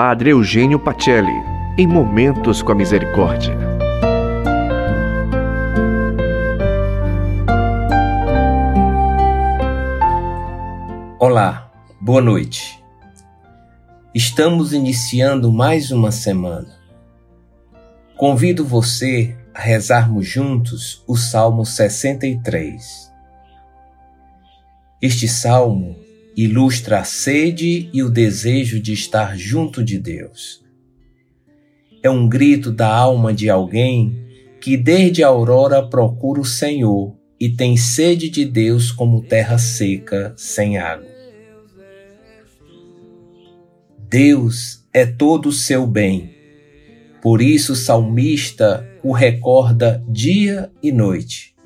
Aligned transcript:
Padre 0.00 0.30
Eugênio 0.30 0.78
Pacelli, 0.78 1.42
em 1.76 1.84
Momentos 1.84 2.62
com 2.62 2.70
a 2.70 2.74
Misericórdia. 2.76 3.58
Olá, 11.18 11.72
boa 12.00 12.22
noite. 12.22 12.80
Estamos 14.14 14.72
iniciando 14.72 15.52
mais 15.52 15.90
uma 15.90 16.12
semana. 16.12 16.78
Convido 18.16 18.64
você 18.64 19.36
a 19.52 19.60
rezarmos 19.60 20.28
juntos 20.28 21.02
o 21.08 21.16
Salmo 21.16 21.66
63. 21.66 23.12
Este 25.02 25.26
salmo 25.26 25.96
ilustra 26.40 27.00
a 27.00 27.04
sede 27.04 27.90
e 27.92 28.00
o 28.00 28.08
desejo 28.08 28.78
de 28.78 28.92
estar 28.92 29.36
junto 29.36 29.82
de 29.82 29.98
Deus. 29.98 30.64
É 32.00 32.08
um 32.08 32.28
grito 32.28 32.70
da 32.70 32.86
alma 32.86 33.34
de 33.34 33.50
alguém 33.50 34.24
que 34.60 34.76
desde 34.76 35.24
a 35.24 35.26
aurora 35.26 35.82
procura 35.84 36.40
o 36.40 36.44
Senhor 36.44 37.16
e 37.40 37.48
tem 37.48 37.76
sede 37.76 38.30
de 38.30 38.44
Deus 38.44 38.92
como 38.92 39.24
terra 39.24 39.58
seca 39.58 40.32
sem 40.36 40.78
água. 40.78 41.08
Deus 44.08 44.86
é 44.94 45.04
todo 45.04 45.48
o 45.48 45.52
seu 45.52 45.88
bem. 45.88 46.36
Por 47.20 47.42
isso 47.42 47.72
o 47.72 47.76
salmista 47.76 48.88
o 49.02 49.10
recorda 49.10 50.04
dia 50.08 50.70
e 50.80 50.92
noite. 50.92 51.56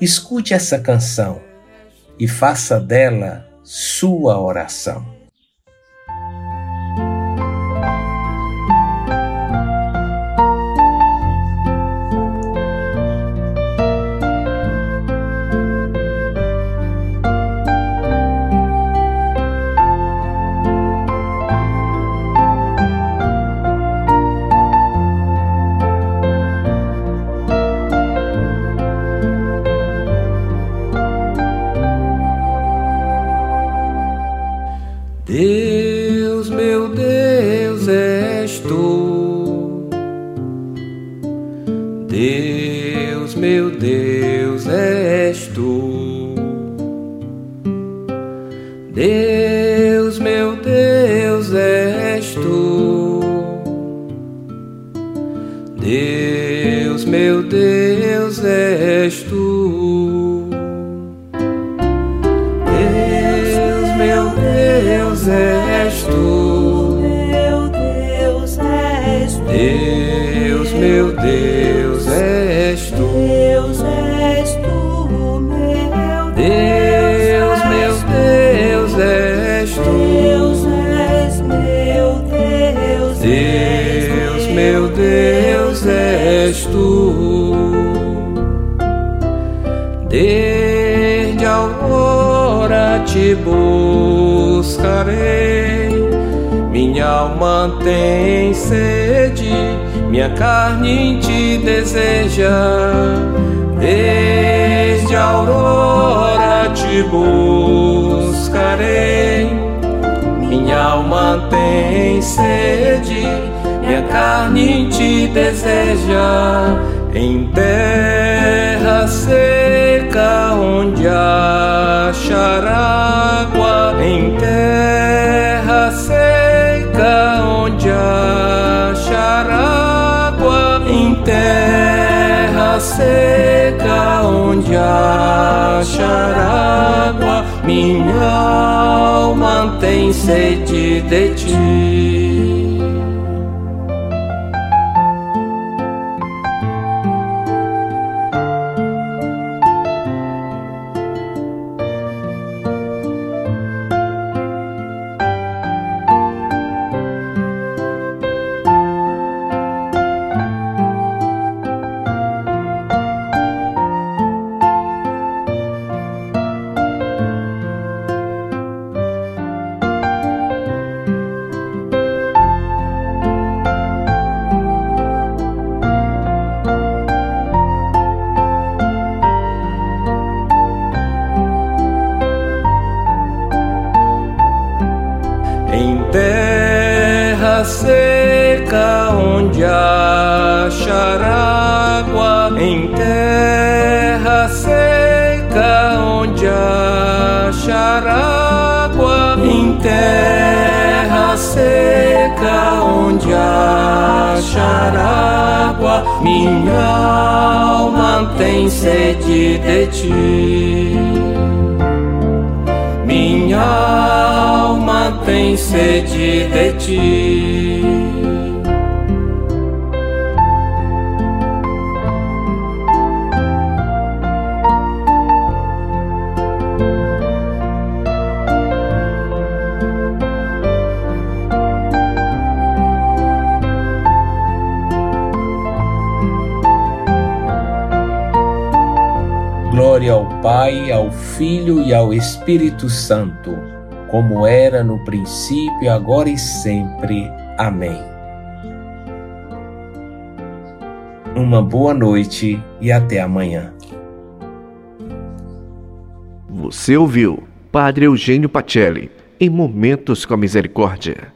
Escute 0.00 0.54
essa 0.54 0.78
canção 0.78 1.53
e 2.18 2.26
faça 2.28 2.80
dela 2.80 3.46
sua 3.62 4.40
oração. 4.40 5.13
Deus, 35.64 36.50
meu 36.50 36.88
Deus, 36.90 37.88
és 37.88 38.60
tu. 38.60 39.88
Deus, 42.06 43.34
meu 43.34 43.70
Deus, 43.70 44.66
és 44.66 45.46
tu. 45.54 46.34
Deus, 48.92 50.18
meu 50.18 50.56
Deus, 50.56 51.50
és 51.54 52.34
tu. 52.34 53.20
Deus, 55.80 57.04
meu 57.06 57.42
Deus, 57.42 58.44
és 58.44 59.22
tu. 59.22 60.23
Deus, 69.64 70.72
meu 70.72 71.12
Deus 71.12 72.06
és 72.06 72.90
tu. 72.90 73.06
Deus 73.12 73.80
és 73.80 74.54
tu, 74.56 75.08
meu 75.08 76.30
Deus, 76.32 77.60
meu 77.72 77.94
Deus 78.12 78.92
és 78.98 79.74
tu. 79.74 79.82
Deus 79.82 80.60
és 81.20 81.40
meu 81.40 82.10
Deus. 82.30 83.18
Deus, 83.18 84.46
meu 84.48 84.88
Deus 84.88 85.86
és 85.86 86.66
tu. 86.66 86.90
Desde 90.10 91.44
a 91.46 91.54
aurora 91.54 93.02
te 93.06 93.34
buscarei. 93.34 94.54
Alma 97.24 97.72
tem 97.82 98.52
sede, 98.52 99.48
minha 100.10 100.28
carne 100.34 101.18
te 101.20 101.56
deseja. 101.56 102.50
Desde 103.80 105.16
a 105.16 105.24
aurora 105.24 106.68
te 106.74 107.02
buscarei. 108.24 108.78
Minha 110.38 110.82
alma 110.82 111.48
tem 111.48 112.20
sede, 112.20 113.26
minha 113.80 114.02
carne 114.02 114.90
te 114.90 115.28
deseja. 115.28 116.76
Em 117.14 117.46
terra 117.54 119.08
seca 119.08 120.52
onde 120.52 121.08
achar 121.08 122.66
água, 122.66 123.94
em 124.04 124.36
terra 124.36 125.53
onde 127.64 127.88
achar 127.90 129.50
água, 129.50 130.82
em 130.86 131.14
terra 131.22 132.78
seca 132.78 134.22
onde 134.22 134.76
achar 134.76 136.34
água, 137.08 137.44
minha 137.64 138.22
alma 138.22 139.76
tem 139.80 140.12
sede 140.12 141.00
de 141.02 141.34
ti. 141.34 142.23
Terra 186.14 187.64
seca 187.64 189.10
onde 189.10 189.64
achar 189.64 191.20
água, 191.20 192.52
em 192.56 192.86
terra 192.92 194.48
seca 194.48 195.98
onde 195.98 196.46
achar 196.46 198.06
água, 198.06 199.36
em 199.44 199.76
terra 199.78 201.36
seca 201.36 202.84
onde 202.84 203.34
achar 203.34 204.94
água, 204.96 206.04
minha 206.22 206.80
alma 207.76 208.32
tem 208.38 208.70
sede 208.70 209.58
de 209.58 209.86
ti. 209.88 211.34
Minha 213.54 213.62
alma 213.62 215.22
tem 215.24 215.56
sede 215.56 216.48
de 216.48 216.72
ti. 216.72 218.23
Glória 239.94 240.12
ao 240.12 240.26
Pai, 240.40 240.90
ao 240.90 241.08
Filho 241.12 241.80
e 241.80 241.94
ao 241.94 242.12
Espírito 242.12 242.90
Santo 242.90 243.56
como 244.10 244.44
era 244.44 244.82
no 244.82 244.98
princípio, 245.04 245.88
agora 245.88 246.28
e 246.28 246.36
sempre. 246.36 247.30
Amém. 247.56 247.96
Uma 251.36 251.62
boa 251.62 251.94
noite 251.94 252.60
e 252.80 252.90
até 252.90 253.20
amanhã. 253.20 253.72
Você 256.48 256.96
ouviu 256.96 257.44
Padre 257.70 258.06
Eugênio 258.06 258.48
Pacelli 258.48 259.12
em 259.38 259.48
Momentos 259.48 260.24
com 260.24 260.34
a 260.34 260.36
Misericórdia. 260.36 261.33